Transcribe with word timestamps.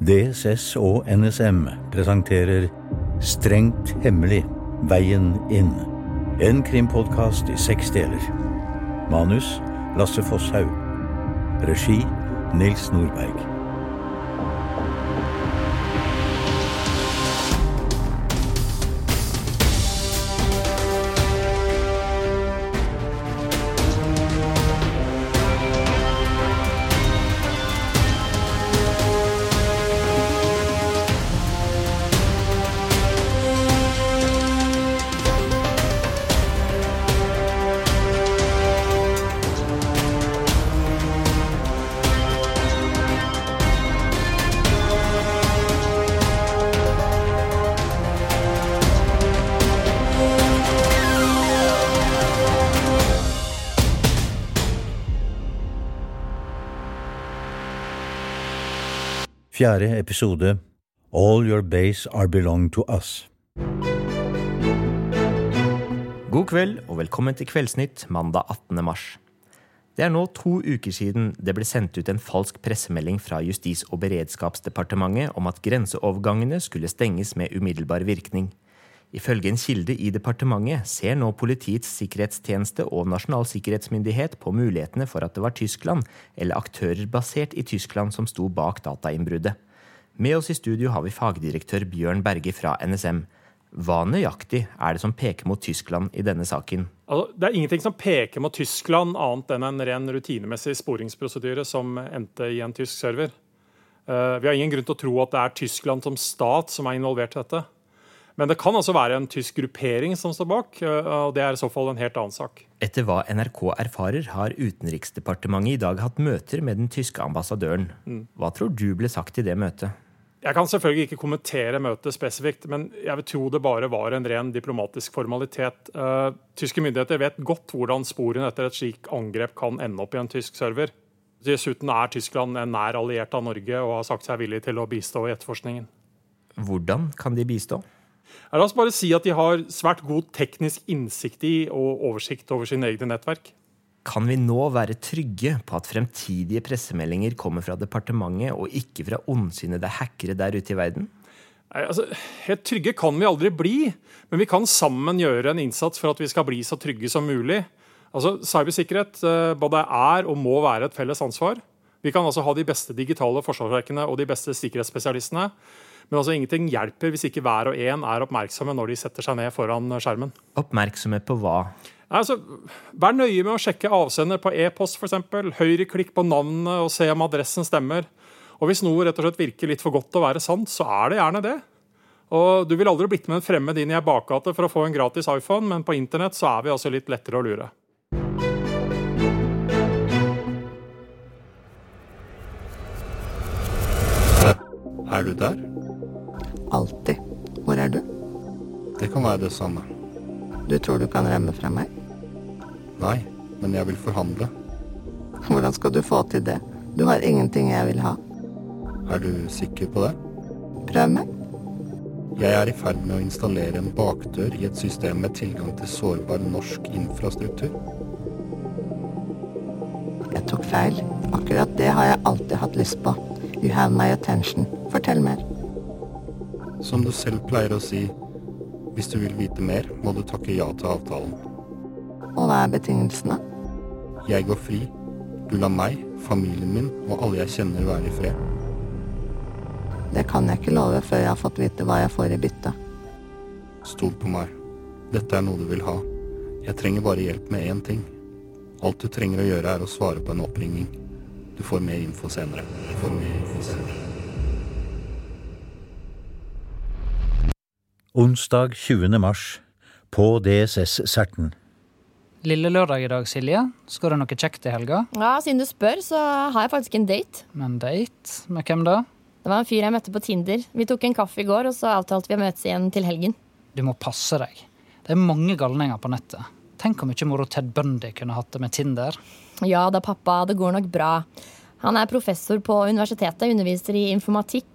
DSS 0.00 0.76
og 0.76 1.04
NSM 1.08 1.66
presenterer 1.92 2.68
Strengt 3.20 3.96
hemmelig 4.02 4.42
veien 4.90 5.32
inn. 5.54 5.70
En 6.42 6.62
krimpodkast 6.66 7.48
i 7.48 7.56
seks 7.56 7.94
deler. 7.94 8.30
Manus 9.10 9.62
Lasse 9.98 10.22
Fosshaug. 10.22 10.70
Regi 11.68 12.02
Nils 12.58 12.90
Nordberg. 12.92 13.53
Fjerde 59.54 59.86
episode 59.98 60.58
All 61.14 61.46
your 61.46 61.62
base 61.62 62.08
are 62.10 62.26
belong 62.26 62.72
to 62.72 62.82
us. 62.90 63.28
God 66.30 66.46
kveld 66.50 66.80
og 66.88 66.98
velkommen 66.98 67.36
til 67.38 67.46
Kveldsnytt 67.46 68.08
mandag 68.10 68.50
18. 68.50 68.82
mars. 68.82 69.04
Det 69.94 70.08
er 70.08 70.10
nå 70.10 70.24
to 70.34 70.56
uker 70.58 70.90
siden 70.90 71.30
det 71.38 71.54
ble 71.54 71.62
sendt 71.62 71.94
ut 71.94 72.10
en 72.10 72.18
falsk 72.18 72.58
pressemelding 72.66 73.22
fra 73.22 73.38
Justis- 73.46 73.86
og 73.92 74.02
beredskapsdepartementet 74.02 75.38
om 75.38 75.46
at 75.46 75.62
grenseovergangene 75.62 76.58
skulle 76.58 76.90
stenges 76.90 77.36
med 77.38 77.54
umiddelbar 77.54 78.02
virkning. 78.02 78.50
Ifølge 79.14 79.52
en 79.52 79.60
kilde 79.60 79.94
i 79.94 80.08
departementet 80.10 80.88
ser 80.90 81.14
nå 81.14 81.28
Politiets 81.38 81.90
sikkerhetstjeneste 82.00 82.88
og 82.88 83.06
Nasjonal 83.12 83.46
sikkerhetsmyndighet 83.46 84.34
på 84.42 84.50
mulighetene 84.50 85.06
for 85.06 85.22
at 85.22 85.36
det 85.36 85.44
var 85.44 85.54
Tyskland 85.54 86.02
eller 86.34 86.58
aktører 86.58 87.06
basert 87.10 87.54
i 87.54 87.62
Tyskland 87.62 88.14
som 88.16 88.26
sto 88.26 88.48
bak 88.50 88.82
datainnbruddet. 88.82 89.54
Med 90.18 90.36
oss 90.38 90.50
i 90.50 90.58
studio 90.58 90.90
har 90.94 91.04
vi 91.06 91.14
fagdirektør 91.14 91.86
Bjørn 91.90 92.22
Berge 92.26 92.54
fra 92.54 92.74
NSM. 92.82 93.24
Hva 93.74 94.00
nøyaktig 94.06 94.64
er 94.66 94.94
det 94.94 95.02
som 95.02 95.14
peker 95.14 95.46
mot 95.50 95.62
Tyskland 95.62 96.10
i 96.14 96.22
denne 96.26 96.46
saken? 96.46 96.86
Altså, 97.06 97.34
det 97.38 97.48
er 97.48 97.58
ingenting 97.58 97.82
som 97.82 97.94
peker 97.98 98.42
mot 98.42 98.54
Tyskland, 98.54 99.14
annet 99.18 99.50
enn 99.54 99.66
en 99.66 99.86
ren 99.90 100.10
rutinemessig 100.14 100.76
sporingsprosedyre 100.78 101.66
som 101.66 101.98
endte 102.02 102.50
i 102.50 102.60
en 102.62 102.74
tysk 102.74 102.94
server. 102.94 103.34
Uh, 104.06 104.38
vi 104.38 104.50
har 104.50 104.54
ingen 104.54 104.70
grunn 104.74 104.86
til 104.86 104.94
å 104.94 105.00
tro 105.00 105.14
at 105.22 105.34
det 105.34 105.40
er 105.42 105.56
Tyskland 105.62 106.06
som 106.06 106.18
stat 106.18 106.70
som 106.70 106.86
er 106.86 106.98
involvert 106.98 107.34
i 107.34 107.42
dette. 107.42 107.64
Men 108.34 108.50
det 108.50 108.56
kan 108.58 108.74
altså 108.74 108.94
være 108.96 109.14
en 109.20 109.28
tysk 109.30 109.60
gruppering 109.60 110.16
som 110.18 110.32
står 110.34 110.48
bak, 110.50 110.78
uh, 110.82 111.10
og 111.28 111.34
det 111.36 111.44
er 111.44 111.54
i 111.54 111.60
så 111.60 111.68
fall 111.70 111.92
en 111.92 112.00
helt 112.00 112.16
annen 112.18 112.34
sak. 112.34 112.64
Etter 112.82 113.06
hva 113.06 113.20
NRK 113.30 113.60
erfarer, 113.76 114.30
har 114.34 114.56
Utenriksdepartementet 114.58 115.76
i 115.76 115.82
dag 115.84 116.02
hatt 116.02 116.18
møter 116.18 116.64
med 116.66 116.82
den 116.82 116.90
tyske 116.90 117.22
ambassadøren. 117.22 117.92
Hva 118.34 118.50
tror 118.54 118.74
du 118.74 118.90
ble 118.98 119.10
sagt 119.12 119.38
i 119.38 119.46
det 119.46 119.54
møtet? 119.60 119.94
Jeg 120.44 120.52
kan 120.58 120.66
selvfølgelig 120.68 121.06
ikke 121.06 121.20
kommentere 121.22 121.78
møtet 121.80 122.12
spesifikt, 122.12 122.66
men 122.68 122.90
jeg 123.00 123.16
vil 123.16 123.26
tro 123.30 123.46
det 123.54 123.62
bare 123.64 123.88
var 123.88 124.12
en 124.12 124.26
ren 124.28 124.50
diplomatisk 124.52 125.14
formalitet. 125.14 125.88
Uh, 125.94 126.34
tyske 126.58 126.82
myndigheter 126.84 127.22
vet 127.22 127.38
godt 127.38 127.72
hvordan 127.72 128.04
sporene 128.04 128.50
etter 128.50 128.68
et 128.68 128.76
slikt 128.76 129.08
angrep 129.14 129.54
kan 129.56 129.80
ende 129.80 130.04
opp 130.04 130.18
i 130.18 130.20
en 130.20 130.28
tysk 130.28 130.58
server. 130.58 130.92
Dessuten 131.44 131.88
er 131.92 132.10
Tyskland 132.12 132.58
en 132.60 132.74
nær 132.74 132.98
alliert 132.98 133.32
av 133.36 133.46
Norge 133.46 133.80
og 133.80 133.98
har 134.00 134.06
sagt 134.10 134.26
seg 134.26 134.42
villig 134.42 134.64
til 134.66 134.80
å 134.80 134.88
bistå 134.90 135.24
i 135.28 135.32
etterforskningen. 135.32 135.86
Hvordan 136.60 137.10
kan 137.18 137.36
de 137.38 137.44
bistå? 137.48 137.80
La 138.52 138.62
oss 138.64 138.76
bare 138.76 138.92
si 138.94 139.10
at 139.16 139.26
de 139.26 139.34
har 139.34 139.64
svært 139.72 140.04
god 140.06 140.30
teknisk 140.36 140.84
innsikt 140.90 141.44
i 141.46 141.56
og 141.72 142.04
oversikt 142.10 142.50
over 142.54 142.68
sine 142.68 142.90
egne 142.92 143.10
nettverk. 143.10 143.52
Kan 144.04 144.28
vi 144.28 144.36
nå 144.36 144.68
være 144.74 144.98
trygge 145.00 145.56
på 145.64 145.76
at 145.78 145.88
fremtidige 145.88 146.60
pressemeldinger 146.64 147.36
kommer 147.40 147.64
fra 147.64 147.76
departementet 147.80 148.52
og 148.52 148.72
ikke 148.76 149.06
fra 149.08 149.20
ondsinnede 149.32 149.88
hackere 149.98 150.36
der 150.36 150.58
ute 150.58 150.74
i 150.74 150.78
verden? 150.78 151.08
Nei, 151.74 151.86
altså, 151.88 152.04
helt 152.44 152.66
trygge 152.68 152.92
kan 152.94 153.16
vi 153.18 153.26
aldri 153.26 153.50
bli, 153.50 153.78
men 154.30 154.42
vi 154.42 154.46
kan 154.46 154.68
sammen 154.68 155.18
gjøre 155.18 155.54
en 155.54 155.62
innsats 155.62 155.98
for 155.98 156.12
at 156.12 156.20
vi 156.20 156.28
skal 156.30 156.46
bli 156.46 156.60
så 156.66 156.76
trygge 156.78 157.08
som 157.10 157.24
mulig. 157.26 157.62
Altså, 158.14 158.36
Cybersikkerhet 158.46 159.24
eh, 159.26 159.54
både 159.58 159.80
er 159.82 160.28
og 160.28 160.38
må 160.38 160.60
være 160.62 160.90
et 160.90 160.94
felles 160.94 161.24
ansvar. 161.24 161.58
Vi 162.04 162.12
kan 162.12 162.26
altså 162.28 162.44
ha 162.44 162.52
de 162.54 162.66
beste 162.68 162.94
digitale 162.94 163.42
forsvarsverkene 163.42 164.04
og 164.04 164.20
de 164.20 164.28
beste 164.28 164.52
sikkerhetsspesialistene. 164.54 165.48
Men 166.10 166.20
altså 166.20 166.34
ingenting 166.36 166.68
hjelper 166.72 167.14
hvis 167.14 167.26
ikke 167.28 167.42
hver 167.44 167.72
og 167.72 167.78
en 167.80 168.04
er 168.06 168.24
oppmerksomme 168.26 168.74
når 168.76 168.92
de 168.92 169.00
setter 169.00 169.24
seg 169.26 169.38
ned 169.38 169.52
foran 169.54 169.92
skjermen. 169.98 170.32
Oppmerksomme 170.60 171.20
på 171.24 171.38
hva? 171.40 171.58
Altså, 172.14 172.36
vær 173.00 173.16
nøye 173.16 173.42
med 173.42 173.54
å 173.54 173.60
sjekke 173.60 173.90
avsender 173.92 174.38
på 174.42 174.52
e-post 174.52 175.00
f.eks. 175.00 175.16
Høyreklikk 175.58 176.12
på 176.14 176.26
navnet 176.26 176.84
og 176.84 176.92
se 176.92 177.08
om 177.10 177.24
adressen 177.26 177.66
stemmer. 177.66 178.06
Og 178.60 178.70
Hvis 178.70 178.84
noe 178.86 179.06
rett 179.06 179.18
og 179.18 179.26
slett 179.26 179.40
virker 179.40 179.70
litt 179.70 179.82
for 179.82 179.94
godt 179.94 180.12
til 180.12 180.22
å 180.22 180.26
være 180.28 180.42
sant, 180.42 180.70
så 180.70 180.86
er 181.02 181.10
det 181.10 181.18
gjerne 181.18 181.42
det. 181.44 181.56
Og 182.34 182.68
Du 182.68 182.76
vil 182.78 182.88
aldri 182.88 183.08
blitt 183.10 183.26
med 183.28 183.40
en 183.40 183.46
fremmed 183.46 183.78
inn 183.80 183.92
i 183.92 183.96
ei 183.98 184.04
bakgate 184.04 184.54
for 184.54 184.66
å 184.66 184.72
få 184.72 184.86
en 184.86 184.94
gratis 184.94 185.28
iPhone, 185.30 185.66
men 185.70 185.86
på 185.86 185.96
internett 185.98 186.38
så 186.38 186.52
er 186.54 186.66
vi 186.66 186.74
altså 186.76 186.92
litt 186.92 187.10
lettere 187.12 187.40
å 187.40 187.46
lure. 187.46 187.70
Er 195.14 195.22
du 195.22 195.34
der? 195.38 195.73
Alltid. 196.74 197.20
Hvor 197.64 197.78
er 197.78 197.88
du? 197.88 198.00
Det 198.98 199.12
kan 199.12 199.22
være 199.22 199.44
det 199.46 199.52
samme. 199.52 199.84
Du 200.68 200.78
tror 200.78 200.98
du 200.98 201.06
kan 201.06 201.28
rømme 201.28 201.52
fra 201.54 201.70
meg? 201.70 201.90
Nei, 203.02 203.18
men 203.60 203.76
jeg 203.76 203.86
vil 203.90 203.98
forhandle. 204.00 204.48
Hvordan 205.46 205.76
skal 205.76 205.94
du 205.94 206.00
få 206.02 206.22
til 206.32 206.42
det? 206.46 206.58
Du 206.98 207.04
har 207.06 207.22
ingenting 207.22 207.70
jeg 207.70 207.92
vil 207.92 208.02
ha. 208.02 208.16
Er 209.12 209.22
du 209.22 209.30
sikker 209.52 209.90
på 209.94 210.06
det? 210.06 210.12
Prøv 210.90 211.14
meg. 211.14 211.30
Jeg 212.40 212.50
er 212.58 212.66
i 212.66 212.74
ferd 212.74 213.04
med 213.06 213.18
å 213.18 213.22
installere 213.22 213.78
en 213.78 213.92
bakdør 213.94 214.56
i 214.58 214.66
et 214.66 214.78
system 214.78 215.22
med 215.22 215.36
tilgang 215.38 215.70
til 215.78 215.90
sårbar 215.94 216.42
norsk 216.42 216.90
infrastruktur. 216.90 217.70
Jeg 220.34 220.46
tok 220.50 220.66
feil. 220.74 220.98
Akkurat 221.30 221.78
det 221.78 221.94
har 221.94 222.14
jeg 222.14 222.22
alltid 222.26 222.58
hatt 222.58 222.78
lyst 222.82 223.02
på. 223.06 223.14
You 223.62 223.70
have 223.70 223.94
my 223.94 224.10
attention. 224.16 224.66
Fortell 224.90 225.22
mer. 225.22 225.53
Som 226.84 227.00
du 227.04 227.08
selv 227.16 227.46
pleier 227.48 227.72
å 227.72 227.80
si, 227.80 228.02
hvis 228.92 229.08
du 229.08 229.16
vil 229.22 229.32
vite 229.38 229.64
mer, 229.64 229.86
må 230.04 230.12
du 230.12 230.20
takke 230.28 230.52
ja 230.52 230.66
til 230.76 230.90
avtalen. 230.92 231.32
Og 232.34 232.42
hva 232.44 232.58
er 232.66 232.74
betingelsene? 232.74 233.38
Jeg 234.28 234.44
går 234.50 234.60
fri. 234.66 234.82
Du 235.48 235.56
lar 235.62 235.72
meg, 235.72 235.96
familien 236.26 236.74
min 236.76 236.92
og 237.06 237.24
alle 237.24 237.40
jeg 237.40 237.54
kjenner 237.56 237.88
være 237.88 238.10
i 238.10 238.14
fred. 238.18 238.44
Det 240.12 240.26
kan 240.28 240.46
jeg 240.50 240.60
ikke 240.60 240.76
love 240.76 241.00
før 241.08 241.24
jeg 241.24 241.32
har 241.32 241.40
fått 241.40 241.62
vite 241.64 241.88
hva 241.88 242.02
jeg 242.02 242.12
får 242.12 242.36
i 242.36 242.40
bytte. 242.44 242.76
Stol 243.88 244.12
på 244.20 244.36
meg. 244.36 244.52
Dette 245.14 245.40
er 245.40 245.48
noe 245.48 245.60
du 245.60 245.64
vil 245.72 245.84
ha. 245.88 245.98
Jeg 246.68 246.76
trenger 246.80 247.08
bare 247.08 247.24
hjelp 247.24 247.48
med 247.54 247.64
én 247.64 247.84
ting. 247.88 248.04
Alt 248.84 249.00
du 249.00 249.08
trenger 249.08 249.40
å 249.40 249.48
gjøre, 249.54 249.72
er 249.72 249.84
å 249.84 249.88
svare 249.88 250.20
på 250.20 250.36
en 250.36 250.44
oppringning. 250.44 250.88
Du 251.56 251.64
får 251.64 251.80
mer 251.80 252.02
info 252.04 252.28
senere. 252.28 252.68
Du 252.90 252.98
får 253.00 253.22
mer 253.22 253.38
info 253.40 253.70
senere. 253.72 254.03
Onsdag 258.16 258.74
20. 258.74 259.18
mars 259.18 259.60
på 260.10 260.38
DSS 260.38 261.00
Serten. 261.10 261.48
Lille 262.46 262.70
lørdag 262.70 263.02
i 263.02 263.08
dag, 263.10 263.24
Silje. 263.26 263.58
Skal 263.90 264.12
du 264.14 264.20
noe 264.20 264.36
kjekt 264.38 264.68
i 264.68 264.70
helga? 264.70 265.00
Ja, 265.18 265.32
Siden 265.42 265.58
du 265.58 265.64
spør, 265.66 265.98
så 265.98 266.20
har 266.54 266.62
jeg 266.62 266.70
faktisk 266.70 266.94
en 266.94 267.08
date. 267.08 267.42
Men 267.58 267.80
date? 267.82 268.36
Med 268.54 268.70
hvem 268.70 268.84
da? 268.86 269.00
Det 269.42 269.50
var 269.50 269.64
en 269.64 269.66
fyr 269.66 269.82
jeg 269.82 269.96
møtte 269.96 270.14
på 270.14 270.22
Tinder. 270.22 270.62
Vi 270.78 270.86
tok 270.86 271.08
en 271.08 271.18
kaffe 271.18 271.42
i 271.42 271.48
går, 271.48 271.66
og 271.66 271.74
så 271.74 271.90
avtalte 271.96 272.30
vi 272.30 272.38
å 272.38 272.42
møtes 272.44 272.62
igjen 272.68 272.86
til 272.94 273.08
helgen. 273.08 273.34
Du 273.74 273.82
må 273.82 273.96
passe 273.98 274.38
deg. 274.44 274.62
Det 275.02 275.16
er 275.16 275.18
mange 275.18 275.58
galninger 275.58 275.98
på 275.98 276.14
nettet. 276.14 276.46
Tenk 276.78 277.02
hvor 277.02 277.10
mye 277.10 277.30
moro 277.32 277.50
Ted 277.50 277.74
Bundy 277.74 278.14
kunne 278.14 278.38
hatt 278.38 278.54
det 278.54 278.62
med 278.62 278.78
Tinder. 278.78 279.18
Ja 279.66 279.88
da, 279.90 279.98
pappa, 279.98 280.44
det 280.46 280.54
går 280.62 280.78
nok 280.78 280.86
bra. 280.86 281.16
Han 281.82 281.98
er 281.98 282.06
professor 282.06 282.62
på 282.62 282.78
universitetet, 282.86 283.50
underviser 283.50 283.98
i 283.98 284.12
informatikk. 284.14 284.70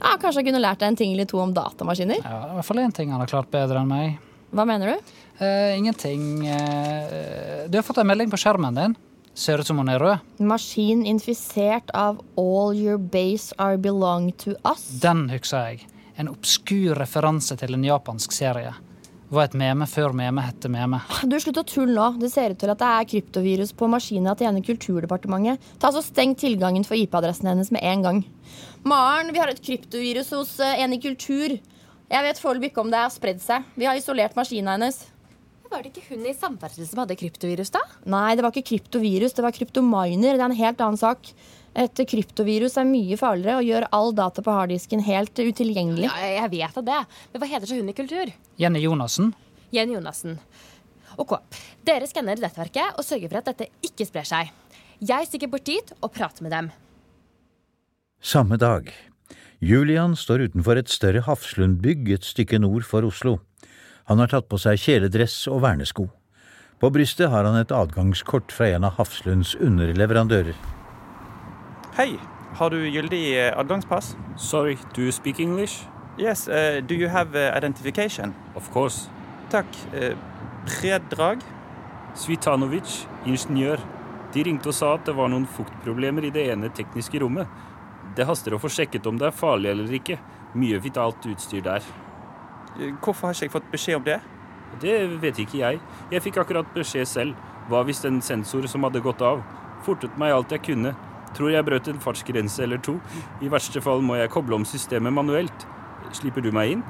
Ja, 0.00 0.14
Kanskje 0.20 0.42
jeg 0.42 0.50
kunne 0.50 0.62
lært 0.62 0.82
deg 0.82 0.92
en 0.92 0.98
ting 0.98 1.12
eller 1.14 1.28
to 1.28 1.40
om 1.42 1.54
datamaskiner? 1.56 2.20
Ja, 2.22 2.40
I 2.50 2.58
hvert 2.58 2.68
fall 2.68 2.82
én 2.84 2.94
ting 2.94 3.12
han 3.14 3.22
har 3.22 3.30
klart 3.30 3.50
bedre 3.52 3.82
enn 3.82 3.90
meg. 3.90 4.16
Hva 4.56 4.64
mener 4.68 4.94
du? 4.94 5.12
Uh, 5.40 5.76
ingenting. 5.76 6.46
Uh, 6.46 7.66
du 7.68 7.78
har 7.78 7.84
fått 7.84 8.00
en 8.00 8.08
melding 8.08 8.30
på 8.32 8.40
skjermen 8.40 8.76
din. 8.76 8.96
Ser 9.36 9.60
ut 9.60 9.68
som 9.68 9.76
hun 9.76 9.90
er 9.92 10.00
rød. 10.00 10.22
Maskin 10.40 11.02
infisert 11.04 11.90
av 11.92 12.22
All 12.40 12.72
your 12.72 12.96
base 12.96 13.52
are 13.58 13.76
belong 13.76 14.30
to 14.40 14.54
us. 14.64 14.86
Den 15.02 15.26
husker 15.28 15.72
jeg. 15.72 15.88
En 16.16 16.30
obskur 16.32 16.96
referanse 16.96 17.58
til 17.60 17.76
en 17.76 17.84
japansk 17.84 18.32
serie. 18.32 18.72
Var 19.26 19.48
et 19.48 19.56
meme 19.58 19.86
før 19.90 20.12
meme 20.14 20.42
hette 20.44 20.68
meme. 20.70 21.00
Du, 21.26 21.34
Slutt 21.42 21.58
å 21.58 21.64
tulle 21.66 21.94
nå. 21.96 22.20
Det 22.22 22.30
ser 22.30 22.54
ut 22.54 22.60
til 22.62 22.70
at 22.70 22.78
det 22.78 22.90
er 22.92 23.08
kryptovirus 23.10 23.72
på 23.74 23.88
maskina 23.90 24.36
til 24.38 24.46
ene 24.46 24.62
Kulturdepartementet. 24.62 25.64
Ta 25.82 25.90
så 25.90 26.02
Steng 26.04 26.36
tilgangen 26.38 26.86
for 26.86 26.94
IP-adressen 26.98 27.50
hennes 27.50 27.72
med 27.74 27.82
en 27.82 28.06
gang. 28.06 28.20
Maren, 28.86 29.32
vi 29.34 29.42
har 29.42 29.50
et 29.50 29.62
kryptovirus 29.62 30.30
hos 30.36 30.54
en 30.62 30.94
i 30.94 31.00
Kultur. 31.02 31.56
Jeg 32.06 32.22
vet 32.22 32.38
foreløpig 32.38 32.70
ikke 32.70 32.84
om 32.84 32.92
det 32.92 33.02
har 33.02 33.10
spredd 33.10 33.42
seg. 33.42 33.66
Vi 33.74 33.88
har 33.88 33.98
isolert 33.98 34.38
maskina 34.38 34.76
hennes. 34.76 35.02
Var 35.70 35.82
det 35.82 35.90
ikke 35.92 36.14
hun 36.14 36.26
i 36.28 36.34
samferdsel 36.36 36.86
som 36.86 37.00
hadde 37.02 37.16
kryptovirus, 37.18 37.72
da? 37.74 37.82
Nei, 38.08 38.36
det 38.36 38.44
var 38.44 38.54
ikke 38.54 38.68
kryptovirus, 38.70 39.34
det 39.36 39.44
var 39.44 39.54
kryptominer. 39.56 40.36
Det 40.36 40.42
er 40.42 40.46
en 40.46 40.60
helt 40.60 40.82
annen 40.84 41.00
sak. 41.00 41.32
Et 41.76 42.02
kryptovirus 42.08 42.78
er 42.80 42.86
mye 42.88 43.18
farligere 43.20 43.58
og 43.60 43.66
gjør 43.66 43.88
all 43.98 44.14
data 44.16 44.44
på 44.44 44.54
harddisken 44.54 45.02
helt 45.04 45.36
utilgjengelig. 45.36 46.06
Ja, 46.08 46.30
jeg 46.38 46.52
vet 46.54 46.78
det. 46.86 47.00
Men 47.32 47.42
hva 47.42 47.50
heter 47.50 47.68
så 47.68 47.80
hun 47.80 47.90
i 47.92 47.96
kultur? 47.96 48.32
Jenny 48.62 48.80
Jonassen. 48.86 49.34
Jenny 49.74 49.98
Jonassen. 49.98 50.38
Ok, 51.20 51.36
Dere 51.86 52.08
skanner 52.08 52.40
nettverket 52.40 52.96
og 52.96 53.04
sørger 53.04 53.32
for 53.32 53.40
at 53.40 53.50
dette 53.50 53.68
ikke 53.84 54.06
sprer 54.08 54.28
seg. 54.28 54.54
Jeg 55.04 55.28
stikker 55.28 55.50
bort 55.52 55.66
dit 55.68 55.92
og 56.00 56.12
prater 56.14 56.46
med 56.46 56.54
dem. 56.54 56.70
Samme 58.24 58.56
dag. 58.60 58.88
Julian 59.60 60.16
står 60.16 60.48
utenfor 60.48 60.80
et 60.80 60.92
større 60.92 61.22
Hafslundbygg 61.24 62.08
et 62.16 62.24
stykke 62.24 62.60
nord 62.60 62.84
for 62.88 63.04
Oslo. 63.08 63.38
Han 64.06 64.22
har 64.22 64.30
tatt 64.30 64.46
på 64.46 64.58
seg 64.62 64.78
kjeledress 64.78 65.34
og 65.50 65.64
vernesko. 65.64 66.06
På 66.78 66.90
brystet 66.94 67.32
har 67.32 67.46
han 67.48 67.56
et 67.58 67.72
adgangskort 67.74 68.52
fra 68.54 68.68
en 68.76 68.86
av 68.86 69.00
Hafslunds 69.00 69.56
underleverandører. 69.58 70.54
Hei, 71.96 72.12
har 72.60 72.70
du 72.70 72.78
gyldig 72.84 73.22
eh, 73.32 73.50
adgangspass? 73.58 74.14
Sorry, 74.36 74.76
do 74.94 75.02
you 75.02 75.12
speak 75.12 75.40
English? 75.40 75.88
Yes, 76.18 76.46
uh, 76.48 76.80
do 76.86 76.94
you 76.94 77.08
have 77.08 77.34
uh, 77.34 77.50
identification? 77.56 78.34
Of 78.54 78.70
course. 78.72 79.10
Takk. 79.50 79.66
Uh, 79.92 80.14
Predrag? 80.68 81.42
Svitanovic, 82.14 83.02
ingeniør. 83.26 83.82
De 84.32 84.44
ringte 84.46 84.70
og 84.70 84.76
sa 84.76 84.94
at 84.96 85.04
det 85.08 85.16
var 85.16 85.32
noen 85.32 85.48
fuktproblemer 85.50 86.28
i 86.28 86.32
det 86.32 86.46
ene 86.52 86.70
tekniske 86.72 87.20
rommet. 87.20 87.50
Det 88.16 88.24
haster 88.28 88.54
å 88.54 88.60
få 88.62 88.70
sjekket 88.72 89.08
om 89.08 89.18
det 89.20 89.28
er 89.28 89.36
farlig 89.36 89.74
eller 89.74 89.98
ikke. 89.98 90.20
Mye 90.56 90.80
vitalt 90.80 91.26
utstyr 91.28 91.64
der. 91.66 91.84
Hvorfor 92.76 93.28
har 93.28 93.36
ikke 93.36 93.46
jeg 93.46 93.54
fått 93.54 93.70
beskjed 93.72 94.00
om 94.00 94.06
det? 94.06 94.20
Det 94.82 94.96
vet 95.22 95.38
ikke 95.40 95.60
jeg. 95.62 95.80
Jeg 96.12 96.22
fikk 96.24 96.40
akkurat 96.42 96.68
beskjed 96.74 97.08
selv. 97.08 97.36
Hva 97.70 97.82
hvis 97.86 98.04
en 98.06 98.20
sensor 98.22 98.66
som 98.70 98.84
hadde 98.86 99.02
gått 99.02 99.22
av? 99.24 99.40
Fortet 99.86 100.18
meg 100.20 100.34
alt 100.34 100.52
jeg 100.52 100.64
kunne. 100.68 100.92
Tror 101.36 101.52
jeg 101.52 101.66
brøt 101.66 101.88
en 101.90 102.00
fartsgrense 102.02 102.62
eller 102.64 102.80
to. 102.82 102.98
I 103.44 103.50
verste 103.52 103.82
fall 103.84 104.04
må 104.04 104.18
jeg 104.20 104.32
koble 104.32 104.58
om 104.58 104.66
systemet 104.68 105.14
manuelt. 105.14 105.66
Slipper 106.16 106.44
du 106.44 106.52
meg 106.54 106.76
inn? 106.76 106.84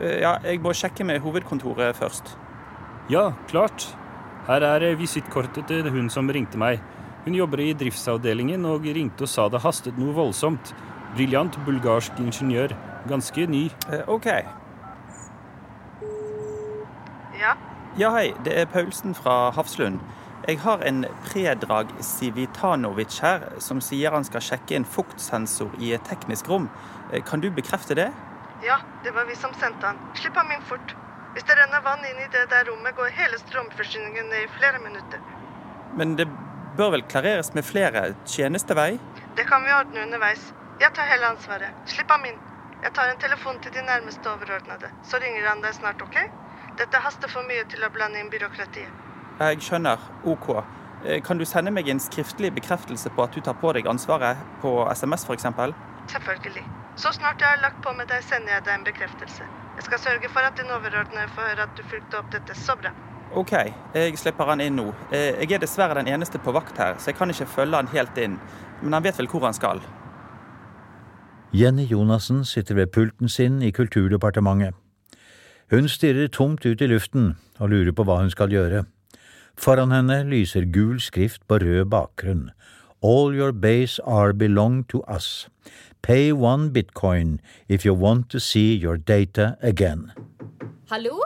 Ja, 0.00 0.38
jeg 0.44 0.62
må 0.64 0.72
sjekke 0.76 1.04
med 1.04 1.20
hovedkontoret 1.24 1.96
først. 1.98 2.34
Ja, 3.12 3.30
klart. 3.50 3.88
Her 4.46 4.64
er 4.64 4.86
visittkortet 4.98 5.68
til 5.68 5.90
hun 5.92 6.08
som 6.12 6.30
ringte 6.32 6.58
meg. 6.60 6.80
Hun 7.26 7.36
jobber 7.36 7.60
i 7.60 7.74
driftsavdelingen 7.76 8.64
og 8.64 8.86
ringte 8.88 9.26
og 9.26 9.30
sa 9.30 9.48
det 9.52 9.60
hastet 9.64 9.98
noe 10.00 10.14
voldsomt. 10.16 10.72
Briljant 11.16 11.58
bulgarsk 11.66 12.16
ingeniør. 12.22 12.72
Ganske 13.10 13.44
ny. 13.50 13.66
Eh, 13.92 14.08
OK. 14.08 14.30
Ja? 18.00 18.10
Hei. 18.16 18.32
Det 18.44 18.54
er 18.56 18.64
Paulsen 18.64 19.12
fra 19.14 19.50
Hafslund. 19.52 19.98
Jeg 20.48 20.60
har 20.62 20.80
en 20.88 21.02
Predrag 21.24 21.90
Sivitanovic 22.00 23.18
her, 23.20 23.42
som 23.60 23.82
sier 23.84 24.14
han 24.16 24.24
skal 24.24 24.40
sjekke 24.46 24.78
en 24.78 24.86
fuktsensor 24.88 25.74
i 25.84 25.90
et 25.92 26.06
teknisk 26.08 26.48
rom. 26.48 26.70
Eh, 27.12 27.20
kan 27.20 27.44
du 27.44 27.50
bekrefte 27.52 27.98
det? 27.98 28.08
Ja, 28.64 28.78
det 29.04 29.12
var 29.12 29.28
vi 29.28 29.36
som 29.36 29.52
sendte 29.60 29.90
han. 29.90 30.00
Slipp 30.16 30.40
ham 30.40 30.48
inn 30.54 30.64
fort. 30.70 30.96
Hvis 31.34 31.44
det 31.44 31.60
renner 31.60 31.84
vann 31.84 32.00
inn 32.08 32.24
i 32.24 32.30
det 32.32 32.46
der 32.48 32.64
rommet, 32.72 32.96
går 32.96 33.12
hele 33.20 33.36
strømforsyningen 33.44 34.32
ned 34.32 34.48
i 34.48 34.50
flere 34.56 34.80
minutter. 34.80 35.20
Men 36.00 36.16
det 36.16 36.30
bør 36.80 36.96
vel 36.96 37.04
klareres 37.04 37.52
med 37.52 37.68
flere 37.68 38.14
tjenestevei? 38.24 38.94
Det 39.36 39.44
kan 39.52 39.66
vi 39.68 39.76
ordne 39.76 40.06
underveis. 40.08 40.54
Jeg 40.80 40.96
tar 40.96 41.12
hele 41.12 41.34
ansvaret. 41.36 41.84
Slipp 41.84 42.16
ham 42.16 42.24
inn. 42.24 42.40
Jeg 42.80 42.96
tar 42.96 43.12
en 43.12 43.20
telefon 43.20 43.60
til 43.60 43.76
de 43.76 43.84
nærmeste 43.84 44.24
overordnede. 44.24 44.88
Så 45.04 45.20
ringer 45.20 45.52
han 45.52 45.60
deg 45.60 45.76
snart, 45.76 46.00
OK? 46.00 46.16
Dette 46.80 47.00
haster 47.04 47.28
for 47.28 47.44
mye 47.44 47.66
til 47.68 47.82
å 47.84 47.90
blande 47.92 48.22
inn 48.22 48.30
byråkratiet. 48.32 49.08
Jeg 49.40 49.64
skjønner. 49.64 50.00
OK. 50.24 50.46
Eh, 51.04 51.20
kan 51.24 51.36
du 51.40 51.44
sende 51.44 51.72
meg 51.76 51.88
en 51.92 52.00
skriftlig 52.00 52.54
bekreftelse 52.56 53.12
på 53.16 53.24
at 53.24 53.36
du 53.36 53.40
tar 53.44 53.58
på 53.60 53.72
deg 53.76 53.88
ansvaret 53.88 54.40
på 54.62 54.72
SMS 54.94 55.26
f.eks.? 55.28 55.44
Selvfølgelig. 56.12 56.64
Så 56.96 57.12
snart 57.16 57.40
jeg 57.40 57.48
har 57.48 57.60
lagt 57.60 57.84
på 57.84 57.92
med 57.96 58.08
deg, 58.08 58.24
sender 58.24 58.56
jeg 58.56 58.64
deg 58.64 58.78
en 58.78 58.88
bekreftelse. 58.88 59.44
Jeg 59.76 59.86
skal 59.90 60.02
sørge 60.06 60.32
for 60.32 60.48
at 60.48 60.56
din 60.56 60.72
overordnede 60.72 61.28
får 61.36 61.52
høre 61.52 61.68
at 61.68 61.76
du 61.76 61.84
fulgte 61.92 62.20
opp 62.20 62.32
dette 62.32 62.56
så 62.56 62.76
bra. 62.80 62.96
OK, 63.36 63.52
jeg 63.94 64.18
slipper 64.18 64.48
han 64.50 64.64
inn 64.64 64.80
nå. 64.80 64.88
Eh, 65.12 65.36
jeg 65.44 65.60
er 65.60 65.62
dessverre 65.62 66.00
den 66.00 66.08
eneste 66.10 66.40
på 66.40 66.56
vakt 66.56 66.80
her, 66.80 66.96
så 66.98 67.12
jeg 67.12 67.20
kan 67.20 67.30
ikke 67.30 67.48
følge 67.60 67.76
han 67.76 67.92
helt 67.92 68.18
inn. 68.18 68.40
Men 68.82 68.96
han 68.96 69.04
vet 69.04 69.20
vel 69.20 69.28
hvor 69.28 69.44
han 69.44 69.56
skal. 69.56 69.84
Jenny 71.52 71.84
Jonassen 71.84 72.44
sitter 72.44 72.74
ved 72.74 72.92
pulten 72.94 73.28
sin 73.28 73.62
i 73.62 73.70
Kulturdepartementet. 73.70 74.79
Hun 75.70 75.86
stirrer 75.86 76.26
tomt 76.28 76.64
ut 76.66 76.80
i 76.82 76.86
luften 76.90 77.36
og 77.62 77.70
lurer 77.70 77.94
på 77.94 78.02
hva 78.02 78.16
hun 78.18 78.30
skal 78.32 78.50
gjøre. 78.50 78.84
Foran 79.54 79.92
henne 79.94 80.24
lyser 80.26 80.64
gul 80.74 80.98
skrift 80.98 81.44
på 81.46 81.60
rød 81.62 81.84
bakgrunn. 81.92 82.48
All 83.06 83.30
your 83.36 83.52
base 83.52 84.02
are 84.02 84.32
belong 84.34 84.82
to 84.90 85.04
us. 85.06 85.46
Pay 86.02 86.32
one 86.32 86.70
bitcoin 86.74 87.38
if 87.68 87.84
you 87.86 87.94
want 87.94 88.28
to 88.30 88.40
see 88.40 88.74
your 88.74 88.96
data 88.96 89.56
again. 89.62 90.10
Hallo? 90.90 91.20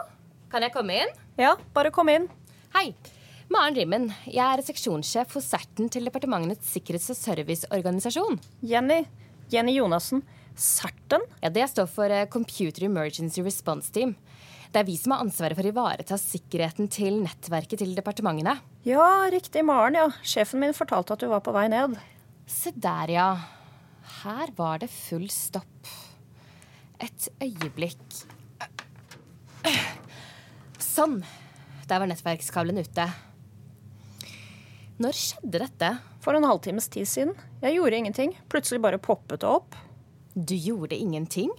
Kan 0.51 0.61
jeg 0.61 0.75
komme 0.75 0.93
inn? 0.93 1.11
Ja, 1.41 1.55
bare 1.73 1.89
kom 1.91 2.09
inn. 2.13 2.29
Hei. 2.75 2.93
Maren 3.49 3.75
Rimmen. 3.77 4.11
Jeg 4.29 4.45
er 4.45 4.61
seksjonssjef 4.65 5.33
hos 5.39 5.49
CERT-en 5.49 5.89
til 5.89 6.05
Departementets 6.05 6.69
sikkerhets- 6.69 7.09
og 7.09 7.17
serviceorganisasjon. 7.17 8.39
Jenny. 8.61 9.01
Jenny 9.51 9.73
Jonassen. 9.79 10.21
CERT-en? 10.55 11.25
Ja, 11.41 11.49
Det 11.49 11.65
står 11.69 11.89
for 11.89 12.05
eh, 12.13 12.27
Computer 12.29 12.85
Emergency 12.85 13.41
Response 13.41 13.91
Team. 13.91 14.15
Det 14.75 14.81
er 14.81 14.87
vi 14.89 14.97
som 14.99 15.13
har 15.15 15.21
ansvaret 15.23 15.55
for 15.55 15.63
å 15.63 15.71
ivareta 15.71 16.17
sikkerheten 16.19 16.89
til 16.91 17.21
nettverket 17.23 17.79
til 17.79 17.93
departementene. 17.95 18.57
Ja, 18.83 19.05
riktig. 19.31 19.61
Maren, 19.63 19.95
ja. 19.95 20.09
Sjefen 20.19 20.59
min 20.59 20.75
fortalte 20.75 21.15
at 21.15 21.21
du 21.23 21.29
var 21.31 21.39
på 21.45 21.53
vei 21.55 21.69
ned. 21.71 21.93
Se 22.51 22.73
der, 22.75 23.13
ja. 23.13 23.29
Her 24.25 24.51
var 24.57 24.81
det 24.83 24.89
full 24.91 25.29
stopp. 25.31 25.87
Et 26.99 27.29
øyeblikk. 27.39 28.03
Sånn. 30.83 31.21
Der 31.87 32.03
var 32.03 32.11
nettverkskabelen 32.11 32.83
ute. 32.83 33.07
Når 34.99 35.21
skjedde 35.21 35.63
dette? 35.69 35.93
For 36.19 36.35
en 36.35 36.49
halvtimes 36.51 36.91
tid 36.91 37.07
siden. 37.07 37.31
Jeg 37.63 37.77
gjorde 37.77 38.03
ingenting. 38.03 38.35
Plutselig 38.51 38.83
bare 38.83 38.99
poppet 38.99 39.39
det 39.39 39.55
opp. 39.55 39.79
Du 40.35 40.57
gjorde 40.59 40.99
ingenting? 40.99 41.55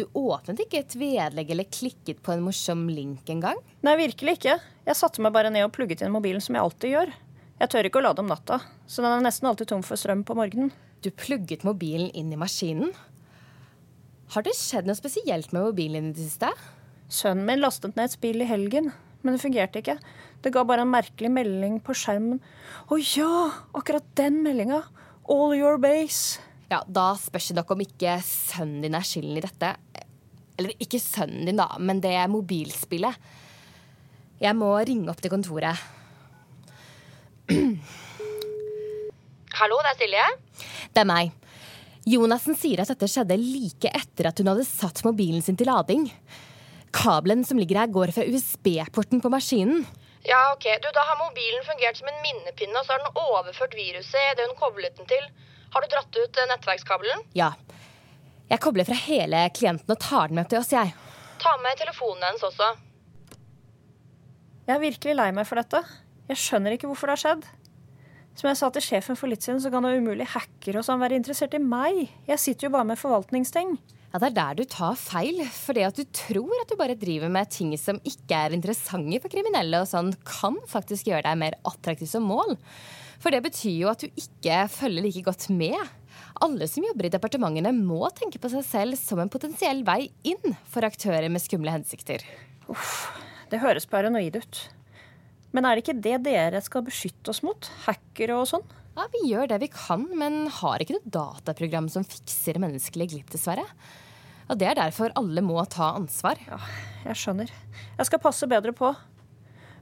Du 0.00 0.06
åpnet 0.16 0.62
ikke 0.64 0.78
et 0.80 0.94
vedlegg 0.96 1.50
eller 1.52 1.66
klikket 1.68 2.22
på 2.24 2.32
en 2.32 2.44
morsom 2.46 2.86
link 2.88 3.28
engang? 3.28 3.58
Nei, 3.84 3.98
virkelig 4.00 4.38
ikke. 4.38 4.54
Jeg 4.86 4.96
satte 4.96 5.20
meg 5.20 5.34
bare 5.34 5.50
ned 5.52 5.66
og 5.66 5.74
plugget 5.76 6.00
inn 6.00 6.14
mobilen 6.14 6.40
som 6.40 6.56
jeg 6.56 6.64
alltid 6.64 6.94
gjør. 6.94 7.12
Jeg 7.60 7.72
tør 7.74 7.88
ikke 7.88 8.00
å 8.00 8.04
lade 8.06 8.22
om 8.22 8.30
natta, 8.30 8.62
så 8.88 9.04
den 9.04 9.12
er 9.12 9.26
nesten 9.26 9.50
alltid 9.50 9.68
tom 9.68 9.84
for 9.84 10.00
strøm 10.00 10.22
på 10.24 10.38
morgenen. 10.38 10.72
Du 11.04 11.10
plugget 11.12 11.66
mobilen 11.68 12.08
inn 12.16 12.32
i 12.32 12.38
maskinen? 12.40 12.94
Har 14.32 14.46
det 14.46 14.56
skjedd 14.56 14.88
noe 14.88 14.96
spesielt 14.96 15.52
med 15.52 15.66
mobilen 15.68 16.08
din 16.08 16.14
i 16.14 16.16
det 16.16 16.30
siste? 16.30 16.48
Sønnen 17.12 17.44
min 17.44 17.60
lastet 17.60 17.98
ned 17.98 18.08
et 18.08 18.16
spill 18.16 18.40
i 18.40 18.48
helgen, 18.48 18.94
men 19.20 19.36
det 19.36 19.44
fungerte 19.44 19.84
ikke. 19.84 19.98
Det 20.40 20.54
ga 20.54 20.64
bare 20.64 20.86
en 20.86 20.94
merkelig 20.94 21.28
melding 21.34 21.76
på 21.84 21.92
skjermen. 21.92 22.40
Å 22.88 22.96
ja, 23.04 23.50
akkurat 23.76 24.08
den 24.16 24.40
meldinga. 24.46 24.86
All 25.28 25.52
your 25.58 25.76
base. 25.76 26.40
Ja, 26.70 26.84
Da 26.86 27.16
spørs 27.18 27.48
det 27.50 27.56
nok 27.58 27.72
om 27.74 27.80
ikke 27.82 28.20
sønnen 28.22 28.84
din 28.84 28.94
er 28.94 29.06
skylden 29.06 29.40
i 29.40 29.42
dette. 29.42 29.72
Eller 30.60 30.76
ikke 30.78 31.00
sønnen 31.02 31.48
din, 31.48 31.58
da, 31.58 31.66
men 31.78 32.00
det 32.02 32.14
mobilspillet. 32.30 33.16
Jeg 34.40 34.56
må 34.56 34.70
ringe 34.78 35.10
opp 35.10 35.20
til 35.20 35.32
kontoret. 35.32 35.76
Hallo, 39.60 39.80
det 39.82 39.90
er 39.90 39.98
Silje. 39.98 40.26
Det 40.94 41.02
er 41.02 41.10
meg. 41.10 41.34
Jonassen 42.08 42.56
sier 42.56 42.80
at 42.80 42.88
dette 42.92 43.08
skjedde 43.10 43.36
like 43.36 43.90
etter 43.90 44.30
at 44.30 44.38
hun 44.40 44.48
hadde 44.52 44.64
satt 44.64 45.02
mobilen 45.04 45.42
sin 45.44 45.58
til 45.58 45.68
lading. 45.68 46.06
Kabelen 46.94 47.42
som 47.46 47.58
ligger 47.60 47.82
her, 47.82 47.90
går 47.92 48.14
fra 48.14 48.24
USB-porten 48.30 49.20
på 49.20 49.32
maskinen. 49.32 49.84
Ja, 50.24 50.40
ok. 50.54 50.66
Du, 50.80 50.88
Da 50.94 51.02
har 51.02 51.18
mobilen 51.18 51.66
fungert 51.66 51.98
som 51.98 52.08
en 52.08 52.22
minnepinne, 52.24 52.78
og 52.78 52.86
så 52.86 52.94
har 52.94 53.02
den 53.02 53.20
overført 53.26 53.74
viruset 53.74 54.22
idet 54.32 54.48
hun 54.48 54.58
koblet 54.58 54.96
den 54.96 55.10
til. 55.10 55.24
Har 55.70 55.84
du 55.84 55.90
dratt 55.92 56.16
ut 56.18 56.40
eh, 56.40 56.48
nettverkskabelen? 56.50 57.24
Ja. 57.38 57.52
Jeg 58.50 58.62
kobler 58.64 58.88
fra 58.88 58.96
hele 58.98 59.44
klienten 59.54 59.94
og 59.94 60.00
tar 60.02 60.30
den 60.30 60.40
med 60.40 60.50
til 60.50 60.58
oss, 60.58 60.72
jeg. 60.74 60.94
Ta 61.40 61.54
med 61.62 61.78
telefonen 61.78 62.26
hennes 62.26 62.42
også. 62.48 62.72
Jeg 64.66 64.76
er 64.76 64.82
virkelig 64.82 65.16
lei 65.16 65.30
meg 65.34 65.46
for 65.48 65.60
dette. 65.60 65.80
Jeg 66.30 66.38
skjønner 66.38 66.74
ikke 66.74 66.90
hvorfor 66.90 67.10
det 67.10 67.16
har 67.16 67.22
skjedd. 67.24 67.46
Som 68.38 68.48
jeg 68.50 68.58
sa 68.60 68.68
til 68.74 68.84
sjefen 68.84 69.18
for 69.18 69.30
litt 69.30 69.44
siden, 69.44 69.60
så 69.62 69.70
kan 69.72 69.86
det 69.86 69.96
umulig 69.98 70.26
hacker 70.34 70.78
og 70.78 70.86
sånn 70.86 71.00
være 71.02 71.18
interessert 71.18 71.54
i 71.58 71.62
meg. 71.62 72.04
Jeg 72.28 72.42
sitter 72.42 72.68
jo 72.68 72.74
bare 72.76 72.88
med 72.92 73.00
forvaltningsting. 73.00 73.74
Ja, 74.10 74.18
Det 74.18 74.28
er 74.30 74.36
der 74.38 74.54
du 74.58 74.64
tar 74.66 74.96
feil. 74.98 75.42
For 75.54 75.76
det 75.76 75.86
at 75.86 75.98
du 75.98 76.04
tror 76.14 76.54
at 76.62 76.70
du 76.70 76.78
bare 76.78 76.98
driver 76.98 77.30
med 77.30 77.50
ting 77.50 77.74
som 77.78 78.00
ikke 78.06 78.38
er 78.46 78.56
interessante 78.56 79.20
for 79.22 79.30
kriminelle, 79.30 79.82
og 79.82 79.90
sånn, 79.90 80.14
kan 80.26 80.58
faktisk 80.70 81.10
gjøre 81.10 81.26
deg 81.28 81.38
mer 81.42 81.58
attraktiv 81.68 82.10
som 82.10 82.26
mål. 82.26 82.56
For 83.20 83.34
det 83.34 83.42
betyr 83.44 83.74
jo 83.82 83.90
at 83.90 84.00
du 84.02 84.08
ikke 84.16 84.62
følger 84.72 85.04
like 85.04 85.22
godt 85.26 85.48
med. 85.52 85.76
Alle 86.40 86.66
som 86.70 86.84
jobber 86.86 87.08
i 87.08 87.12
departementene 87.12 87.72
må 87.76 88.08
tenke 88.16 88.40
på 88.40 88.48
seg 88.52 88.64
selv 88.64 88.98
som 89.00 89.20
en 89.20 89.32
potensiell 89.32 89.82
vei 89.84 90.06
inn 90.26 90.54
for 90.72 90.86
aktører 90.88 91.28
med 91.32 91.42
skumle 91.44 91.74
hensikter. 91.74 92.24
Uff, 92.70 93.10
det 93.52 93.60
høres 93.60 93.88
paranoid 93.90 94.38
ut. 94.40 94.60
Men 95.52 95.66
er 95.66 95.76
det 95.76 95.84
ikke 95.84 96.00
det 96.00 96.20
dere 96.24 96.60
skal 96.64 96.84
beskytte 96.86 97.32
oss 97.32 97.42
mot? 97.44 97.68
Hackere 97.84 98.38
og 98.38 98.46
sånn? 98.48 98.64
Ja, 98.96 99.06
Vi 99.12 99.30
gjør 99.30 99.48
det 99.50 99.58
vi 99.62 99.68
kan, 99.72 100.06
men 100.18 100.46
har 100.60 100.82
ikke 100.82 100.96
noe 100.96 101.12
dataprogram 101.14 101.88
som 101.92 102.06
fikser 102.06 102.58
menneskelig 102.62 103.10
glipp, 103.12 103.30
dessverre. 103.32 103.66
Og 104.50 104.58
Det 104.58 104.66
er 104.66 104.78
derfor 104.80 105.12
alle 105.18 105.42
må 105.46 105.60
ta 105.70 105.92
ansvar. 105.94 106.40
Ja, 106.48 106.58
jeg 107.04 107.18
skjønner. 107.20 107.52
Jeg 107.98 108.08
skal 108.08 108.22
passe 108.22 108.48
bedre 108.50 108.72
på. 108.74 108.90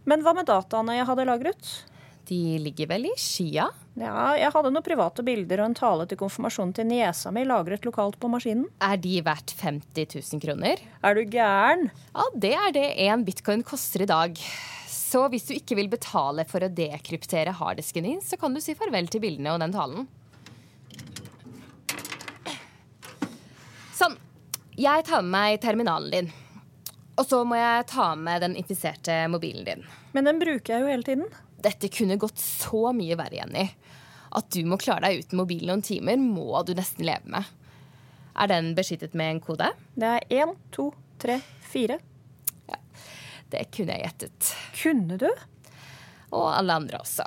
Men 0.09 0.25
hva 0.25 0.35
med 0.37 0.49
dataene 0.49 0.99
jeg 0.99 1.09
hadde 1.09 1.25
lagret? 1.28 1.71
De 2.28 2.58
ligger 2.61 2.90
vel 2.90 3.06
i 3.08 3.12
skia? 3.16 3.70
Ja, 3.97 4.35
jeg 4.37 4.52
hadde 4.52 4.70
noen 4.75 4.85
private 4.85 5.25
bilder 5.25 5.62
og 5.62 5.70
en 5.70 5.76
tale 5.78 6.04
til 6.11 6.18
konfirmasjonen 6.20 6.75
til 6.76 6.85
niesa 6.90 7.32
mi 7.32 7.47
lagret 7.49 7.87
lokalt 7.88 8.18
på 8.20 8.28
maskinen. 8.28 8.66
Er 8.85 9.00
de 9.00 9.14
verdt 9.25 9.54
50 9.56 10.18
000 10.35 10.42
kroner? 10.42 10.82
Er 11.00 11.16
du 11.16 11.23
gæren? 11.25 11.88
Ja, 12.12 12.26
det 12.37 12.52
er 12.58 12.75
det 12.76 12.85
en 13.06 13.25
bitcoin 13.25 13.64
koster 13.64 14.04
i 14.04 14.11
dag. 14.11 14.37
Så 14.92 15.25
hvis 15.32 15.49
du 15.49 15.54
ikke 15.56 15.78
vil 15.78 15.88
betale 15.88 16.44
for 16.50 16.61
å 16.61 16.68
dekryptere 16.68 17.56
harddisken 17.56 18.04
din, 18.04 18.20
så 18.20 18.37
kan 18.37 18.52
du 18.52 18.61
si 18.61 18.76
farvel 18.76 19.08
til 19.08 19.25
bildene 19.25 19.56
og 19.56 19.64
den 19.64 19.73
talen. 19.73 20.04
Sånn. 23.97 24.20
Jeg 24.76 25.08
tar 25.08 25.25
med 25.25 25.32
meg 25.32 25.62
terminalen 25.64 26.12
din. 26.12 26.32
Og 27.18 27.25
så 27.26 27.40
må 27.49 27.56
jeg 27.56 27.88
ta 27.90 28.12
med 28.20 28.44
den 28.44 28.61
infiserte 28.61 29.25
mobilen 29.32 29.64
din. 29.64 29.88
Men 30.12 30.28
den 30.28 30.44
bruker 30.44 30.76
jeg 30.76 30.85
jo 30.85 30.92
hele 30.92 31.08
tiden. 31.08 31.30
Dette 31.62 31.90
kunne 31.90 32.18
gått 32.20 32.38
så 32.38 32.92
mye 32.94 33.16
verre, 33.18 33.40
Jenny. 33.40 33.64
At 34.38 34.50
du 34.54 34.60
må 34.68 34.78
klare 34.80 35.08
deg 35.08 35.24
uten 35.24 35.40
mobil 35.40 35.64
noen 35.66 35.82
timer, 35.84 36.18
må 36.20 36.62
du 36.66 36.74
nesten 36.78 37.06
leve 37.08 37.32
med. 37.32 37.48
Er 38.38 38.50
den 38.52 38.74
beskyttet 38.78 39.16
med 39.18 39.32
en 39.32 39.40
kode? 39.42 39.72
Det 39.98 40.10
er 40.18 40.44
én, 40.44 40.52
to, 40.74 40.90
tre, 41.18 41.40
fire. 41.72 41.98
Ja, 42.68 42.78
Det 43.50 43.64
kunne 43.74 43.96
jeg 43.96 44.04
gjettet. 44.06 44.52
Kunne 44.82 45.18
du? 45.18 45.28
Og 46.36 46.46
alle 46.52 46.76
andre 46.76 47.00
også. 47.00 47.26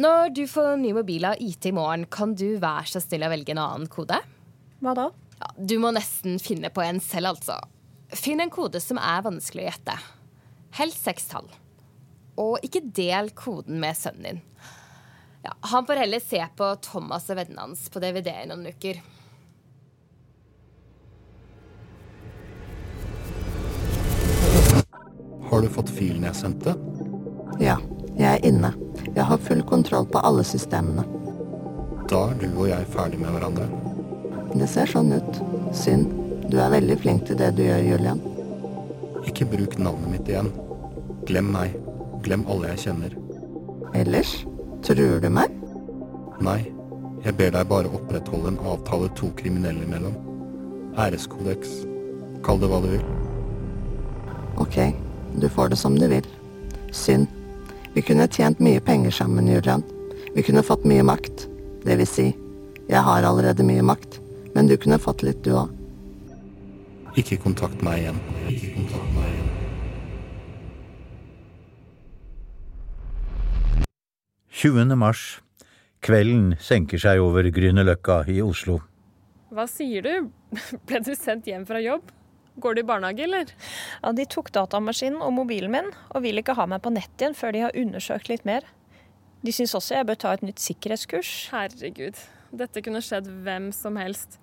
Når 0.00 0.30
du 0.32 0.46
får 0.48 0.78
ny 0.80 0.94
mobil 0.96 1.26
av 1.28 1.40
IT 1.42 1.66
i 1.68 1.74
morgen, 1.76 2.06
kan 2.08 2.32
du 2.38 2.54
være 2.62 2.88
så 2.88 3.02
snill 3.02 3.26
å 3.26 3.32
velge 3.34 3.52
en 3.52 3.60
annen 3.60 3.90
kode? 3.92 4.16
Hva 4.80 4.94
da? 4.96 5.10
Ja, 5.42 5.50
du 5.58 5.74
må 5.82 5.90
nesten 5.92 6.38
finne 6.40 6.70
på 6.72 6.80
en 6.86 7.02
selv, 7.02 7.34
altså. 7.34 7.58
Finn 8.16 8.40
en 8.40 8.52
kode 8.52 8.80
som 8.80 9.00
er 9.02 9.24
vanskelig 9.26 9.66
å 9.66 9.68
gjette. 9.68 9.98
Helst 10.78 11.04
seks 11.04 11.28
tall. 11.34 11.50
Og 12.40 12.62
ikke 12.64 12.84
del 12.96 13.30
koden 13.36 13.80
med 13.82 13.96
sønnen 13.98 14.22
din. 14.28 14.40
Ja, 15.42 15.52
han 15.60 15.86
får 15.86 16.04
heller 16.04 16.20
se 16.20 16.40
på 16.56 16.68
Thomas 16.84 17.26
og 17.30 17.36
vennene 17.40 17.66
hans 17.66 17.88
på 17.90 18.00
DVD 18.00 18.30
i 18.30 18.46
noen 18.46 18.68
uker. 18.70 19.02
Har 25.50 25.60
du 25.60 25.68
fått 25.68 25.90
filen 25.92 26.24
jeg 26.24 26.38
sendte? 26.38 26.76
Ja, 27.60 27.76
jeg 28.16 28.28
er 28.30 28.46
inne. 28.46 28.70
Jeg 29.10 29.26
har 29.28 29.42
full 29.42 29.60
kontroll 29.68 30.06
på 30.08 30.22
alle 30.24 30.46
systemene. 30.48 31.04
Da 32.08 32.22
er 32.30 32.38
du 32.40 32.48
og 32.54 32.70
jeg 32.70 32.88
ferdig 32.94 33.20
med 33.20 33.34
hverandre. 33.34 33.68
Det 34.54 34.68
ser 34.70 34.88
sånn 34.88 35.12
ut. 35.12 35.42
Synd. 35.76 36.14
Du 36.48 36.58
er 36.60 36.72
veldig 36.72 36.96
flink 37.02 37.26
til 37.28 37.38
det 37.40 37.50
du 37.58 37.66
gjør, 37.66 37.84
Julian. 37.90 38.22
Ikke 39.28 39.48
bruk 39.48 39.76
navnet 39.80 40.14
mitt 40.14 40.30
igjen. 40.30 40.52
Glem 41.28 41.52
meg. 41.52 41.81
Glem 42.22 42.44
alle 42.50 42.72
jeg 42.72 42.84
kjenner. 42.86 43.16
Ellers? 43.98 44.36
Truer 44.86 45.20
du 45.22 45.28
meg? 45.30 45.50
Nei, 46.42 46.60
jeg 47.22 47.36
ber 47.38 47.52
deg 47.54 47.68
bare 47.70 47.90
opprettholde 47.94 48.52
en 48.52 48.60
avtale 48.66 49.10
to 49.18 49.30
kriminelle 49.38 49.84
imellom. 49.86 50.14
Æreskodeks. 50.98 51.82
Kall 52.46 52.58
det 52.62 52.70
hva 52.70 52.80
du 52.82 52.88
vil. 52.94 53.04
Ok, 54.62 54.78
du 55.38 55.48
får 55.48 55.72
det 55.72 55.78
som 55.78 55.98
du 55.98 56.06
vil. 56.10 56.26
Synd. 56.92 57.28
Vi 57.94 58.02
kunne 58.02 58.26
tjent 58.30 58.60
mye 58.60 58.80
penger 58.80 59.10
sammen, 59.14 59.48
Julian. 59.50 59.84
Vi 60.34 60.42
kunne 60.42 60.64
fått 60.66 60.86
mye 60.88 61.04
makt. 61.06 61.46
Det 61.84 61.98
vil 61.98 62.06
si, 62.08 62.26
jeg 62.88 63.02
har 63.02 63.26
allerede 63.26 63.66
mye 63.66 63.82
makt, 63.82 64.20
men 64.54 64.68
du 64.70 64.76
kunne 64.76 64.98
fått 65.02 65.22
litt, 65.26 65.42
du 65.44 65.54
òg. 65.58 65.70
Ikke 67.18 67.36
kontakt 67.42 67.82
meg 67.84 68.02
igjen. 68.02 68.20
Ikke 68.48 68.70
kontakt 68.74 68.81
«20. 74.62 74.94
mars. 74.94 75.40
Kvelden 76.06 76.52
senker 76.62 77.00
seg 77.02 77.18
over 77.18 77.48
Grünerløkka 77.50 78.20
i 78.30 78.36
Oslo. 78.44 78.76
Hva 79.50 79.64
sier 79.66 80.04
du? 80.06 80.28
Ble 80.86 81.00
du 81.02 81.16
sendt 81.18 81.48
hjem 81.50 81.64
fra 81.66 81.80
jobb? 81.82 82.12
Går 82.62 82.76
du 82.76 82.82
i 82.82 82.86
barnehage, 82.86 83.24
eller? 83.26 83.50
Ja, 84.04 84.12
De 84.14 84.26
tok 84.30 84.52
datamaskinen 84.54 85.18
og 85.18 85.32
mobilen 85.34 85.74
min, 85.74 85.90
og 86.14 86.22
vil 86.22 86.38
ikke 86.38 86.54
ha 86.54 86.68
meg 86.70 86.84
på 86.84 86.92
nett 86.94 87.10
igjen 87.18 87.34
før 87.34 87.56
de 87.56 87.64
har 87.64 87.74
undersøkt 87.82 88.30
litt 88.30 88.46
mer. 88.46 88.62
De 89.42 89.50
syns 89.50 89.74
også 89.74 89.96
jeg 89.96 90.08
bør 90.12 90.20
ta 90.22 90.36
et 90.36 90.46
nytt 90.46 90.62
sikkerhetskurs. 90.62 91.32
Herregud, 91.50 92.22
dette 92.62 92.84
kunne 92.86 93.02
skjedd 93.02 93.26
hvem 93.42 93.72
som 93.74 93.98
helst. 93.98 94.38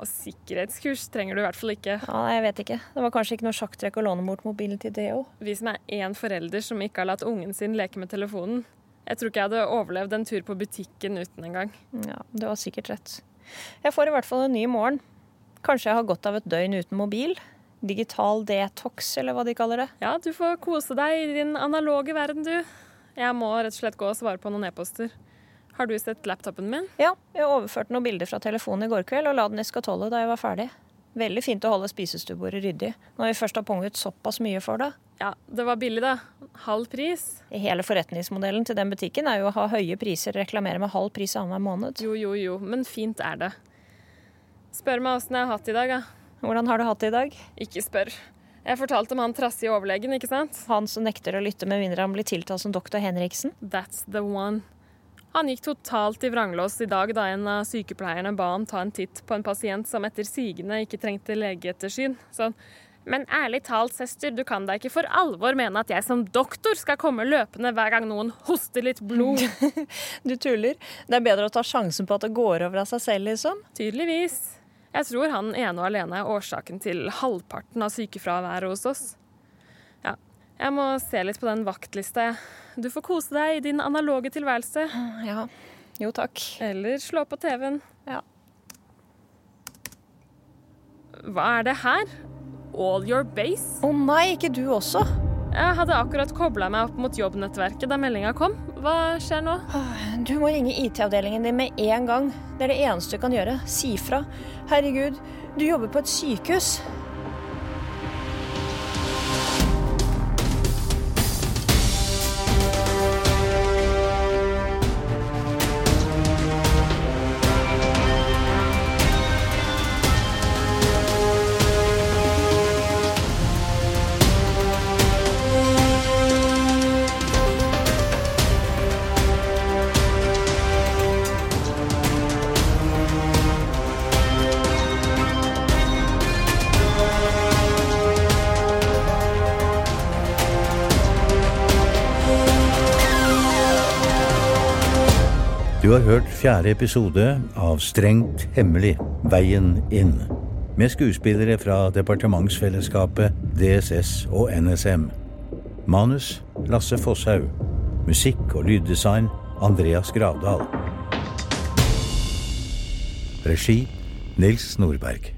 Og 0.00 0.08
sikkerhetskurs 0.08 1.10
trenger 1.12 1.36
du 1.36 1.42
i 1.42 1.44
hvert 1.44 1.60
fall 1.60 1.74
ikke. 1.76 1.98
Ja, 2.06 2.24
Jeg 2.32 2.46
vet 2.46 2.64
ikke. 2.64 2.80
Det 2.96 3.04
var 3.04 3.12
kanskje 3.12 3.36
ikke 3.36 3.50
noe 3.50 3.60
sjakktrekk 3.60 4.00
å 4.00 4.08
låne 4.08 4.24
bort 4.24 4.48
mobilen 4.48 4.80
til 4.80 4.96
Deo. 4.96 5.26
Vi 5.44 5.60
som 5.60 5.74
er 5.74 5.82
én 5.92 6.16
forelder 6.16 6.64
som 6.64 6.80
ikke 6.80 7.04
har 7.04 7.12
latt 7.12 7.26
ungen 7.28 7.52
sin 7.52 7.76
leke 7.76 8.00
med 8.00 8.08
telefonen. 8.16 8.64
Jeg 9.08 9.18
tror 9.18 9.30
ikke 9.30 9.40
jeg 9.40 9.48
hadde 9.48 9.68
overlevd 9.72 10.16
en 10.18 10.26
tur 10.28 10.42
på 10.44 10.56
butikken 10.60 11.16
uten 11.16 11.46
engang. 11.48 11.70
Ja, 12.04 12.18
du 12.36 12.44
har 12.44 12.58
sikkert 12.60 12.90
rett. 12.92 13.14
Jeg 13.84 13.94
får 13.96 14.10
i 14.10 14.12
hvert 14.12 14.28
fall 14.28 14.44
en 14.44 14.52
ny 14.52 14.66
morgen. 14.68 15.00
Kanskje 15.64 15.88
jeg 15.88 15.98
har 15.98 16.08
gått 16.10 16.28
av 16.28 16.36
et 16.38 16.48
døgn 16.48 16.76
uten 16.76 16.98
mobil. 17.00 17.32
Digital 17.80 18.44
detox, 18.44 19.14
eller 19.20 19.36
hva 19.36 19.46
de 19.46 19.54
kaller 19.56 19.84
det. 19.84 19.88
Ja, 20.02 20.12
du 20.20 20.28
får 20.36 20.58
kose 20.60 20.96
deg 20.98 21.22
i 21.22 21.32
din 21.38 21.56
analoge 21.56 22.12
verden, 22.16 22.44
du. 22.44 22.52
Jeg 23.18 23.34
må 23.34 23.48
rett 23.56 23.72
og 23.72 23.80
slett 23.80 23.96
gå 23.98 24.10
og 24.10 24.18
svare 24.18 24.38
på 24.42 24.52
noen 24.52 24.68
e-poster. 24.68 25.10
Har 25.78 25.86
du 25.86 25.94
sett 25.98 26.26
laptopen 26.26 26.68
min? 26.70 26.86
Ja, 26.98 27.12
jeg 27.34 27.46
overførte 27.46 27.94
noen 27.94 28.04
bilder 28.04 28.28
fra 28.28 28.42
telefonen 28.42 28.88
i 28.88 28.92
går 28.92 29.06
kveld 29.08 29.30
og 29.30 29.38
la 29.38 29.48
den 29.50 29.62
i 29.62 29.66
skatollet 29.66 30.10
da 30.12 30.24
jeg 30.24 30.30
var 30.32 30.40
ferdig. 30.40 30.68
Veldig 31.18 31.42
fint 31.42 31.64
å 31.64 31.70
holde 31.72 31.90
spisestuebordet 31.90 32.64
ryddig 32.66 32.92
når 33.16 33.30
vi 33.30 33.36
først 33.38 33.58
har 33.58 33.66
punget 33.66 33.98
såpass 33.98 34.42
mye 34.44 34.60
for 34.62 34.82
det. 34.82 34.90
Ja, 35.18 35.34
det 35.46 35.64
var 35.66 35.76
billig, 35.76 36.02
da. 36.02 36.18
Halv 36.52 36.86
pris. 36.86 37.42
Hele 37.50 37.82
forretningsmodellen 37.82 38.66
til 38.66 38.76
den 38.78 38.90
butikken 38.92 39.26
er 39.26 39.40
jo 39.40 39.48
å 39.50 39.54
ha 39.56 39.66
høye 39.72 39.96
priser 39.98 40.36
reklamere 40.36 40.78
med 40.78 40.92
halv 40.94 41.10
pris 41.14 41.34
annenhver 41.36 41.64
måned. 41.64 42.02
Jo, 42.04 42.14
jo, 42.14 42.36
jo, 42.38 42.58
men 42.62 42.86
fint 42.86 43.18
er 43.24 43.40
det. 43.40 43.50
Spør 44.78 45.02
meg 45.02 45.18
åssen 45.18 45.34
jeg 45.34 45.48
har 45.48 45.56
hatt 45.56 45.66
det 45.66 45.74
i 45.74 45.78
dag, 45.78 45.94
da. 45.96 46.00
Hvordan 46.44 46.70
har 46.70 46.78
du 46.78 46.86
hatt 46.86 47.02
det 47.02 47.10
i 47.10 47.16
dag? 47.16 47.38
Ikke 47.66 47.82
spør. 47.82 48.14
Jeg 48.68 48.78
fortalte 48.78 49.16
om 49.16 49.22
han 49.24 49.34
trassige 49.34 49.74
overlegen, 49.74 50.14
ikke 50.14 50.30
sant? 50.30 50.58
Han 50.70 50.86
som 50.90 51.06
nekter 51.06 51.34
å 51.34 51.42
lytte 51.42 51.66
med 51.66 51.82
mindre 51.82 52.04
han 52.04 52.14
blir 52.14 52.26
tiltalt 52.26 52.62
som 52.62 52.74
doktor 52.74 53.02
Henriksen? 53.02 53.56
That's 53.58 54.04
the 54.06 54.22
one. 54.22 54.62
Han 55.34 55.50
gikk 55.50 55.64
totalt 55.66 56.22
i 56.24 56.30
vranglås 56.30 56.78
i 56.84 56.88
dag 56.88 57.10
da 57.16 57.26
en 57.32 57.46
av 57.50 57.66
sykepleierne 57.68 58.32
ba 58.38 58.52
ham 58.54 58.66
ta 58.68 58.80
en 58.84 58.94
titt 58.94 59.24
på 59.26 59.34
en 59.34 59.44
pasient 59.44 59.88
som 59.88 60.06
etter 60.06 60.26
sigende 60.26 60.78
ikke 60.84 61.00
trengte 61.00 61.36
legeettersyn. 61.36 62.14
Sånn 62.34 62.54
Men 63.08 63.24
ærlig 63.32 63.62
talt, 63.64 63.94
søster, 63.96 64.32
du 64.34 64.42
kan 64.44 64.66
da 64.68 64.76
ikke 64.76 64.92
for 64.92 65.08
alvor 65.08 65.56
mene 65.56 65.80
at 65.80 65.90
jeg 65.92 66.04
som 66.04 66.26
doktor 66.34 66.76
skal 66.76 66.98
komme 67.00 67.24
løpende 67.24 67.72
hver 67.76 67.94
gang 67.94 68.08
noen 68.10 68.34
hoster 68.48 68.84
litt 68.84 69.00
blod? 69.00 69.40
du 70.28 70.36
tuller. 70.36 70.76
Det 71.08 71.16
er 71.16 71.24
bedre 71.24 71.48
å 71.48 71.54
ta 71.54 71.64
sjansen 71.64 72.08
på 72.08 72.18
at 72.18 72.26
det 72.26 72.34
går 72.36 72.66
over 72.68 72.82
av 72.84 72.90
seg 72.90 73.04
selv, 73.04 73.30
liksom. 73.30 73.64
Tydeligvis. 73.78 74.38
Jeg 74.92 75.08
tror 75.08 75.32
han 75.32 75.50
ene 75.54 75.80
og 75.80 75.88
alene 75.88 76.20
er 76.20 76.28
årsaken 76.28 76.80
til 76.84 77.08
halvparten 77.20 77.84
av 77.84 77.92
sykefraværet 77.94 78.72
hos 78.72 78.86
oss. 78.88 79.02
Ja, 80.04 80.16
jeg 80.60 80.76
må 80.76 80.90
se 81.02 81.24
litt 81.24 81.40
på 81.40 81.48
den 81.48 81.64
vaktlista, 81.68 82.30
jeg. 82.30 82.40
Du 82.78 82.92
får 82.92 83.04
kose 83.08 83.34
deg 83.34 83.56
i 83.56 83.62
din 83.64 83.82
analoge 83.82 84.30
tilværelse. 84.36 84.84
Ja. 85.26 85.48
Jo, 85.98 86.12
takk. 86.14 86.38
Eller 86.62 87.00
slå 87.02 87.24
på 87.26 87.40
TV-en. 87.42 87.80
Ja. 88.06 88.20
Hva 91.26 91.46
er 91.58 91.66
det 91.66 91.80
her? 91.82 92.18
All 92.78 93.02
your 93.02 93.24
base? 93.24 93.80
Å 93.82 93.90
oh, 93.90 93.96
nei, 93.96 94.36
ikke 94.36 94.52
du 94.54 94.68
også? 94.70 95.02
Jeg 95.48 95.74
hadde 95.78 95.96
akkurat 95.96 96.30
kobla 96.36 96.68
meg 96.70 96.86
opp 96.86 96.98
mot 97.00 97.16
jobbnettverket 97.18 97.88
da 97.90 97.96
meldinga 97.98 98.30
kom. 98.38 98.54
Hva 98.78 99.16
skjer 99.22 99.42
nå? 99.42 99.56
Du 100.28 100.36
må 100.38 100.52
ringe 100.54 100.76
IT-avdelingen 100.84 101.48
din 101.48 101.58
med 101.58 101.80
en 101.82 102.06
gang. 102.06 102.28
Det 102.58 102.68
er 102.68 102.74
det 102.74 102.78
eneste 102.86 103.18
du 103.18 103.24
kan 103.24 103.34
gjøre. 103.34 103.56
Si 103.66 103.96
fra. 103.98 104.22
Herregud, 104.70 105.18
du 105.58 105.66
jobber 105.66 105.90
på 105.90 106.04
et 106.04 106.12
sykehus. 106.12 106.76
Du 145.88 145.92
har 145.92 146.00
hørt 146.00 146.26
fjerde 146.28 146.68
episode 146.70 147.22
av 147.56 147.78
Strengt 147.80 148.42
hemmelig 148.52 148.90
Veien 149.32 149.70
inn. 149.88 150.10
Med 150.76 150.92
skuespillere 150.92 151.56
fra 151.56 151.78
departementsfellesskapet 151.96 153.32
DSS 153.56 154.26
og 154.28 154.52
NSM. 154.52 155.06
Manus 155.88 156.42
Lasse 156.68 157.00
Fosshaug. 157.00 157.48
Musikk 158.04 158.52
og 158.52 158.68
lyddesign 158.68 159.32
Andreas 159.64 160.12
Gravdal. 160.12 160.60
Regi 163.48 163.80
Nils 164.36 164.74
Nordberg. 164.78 165.37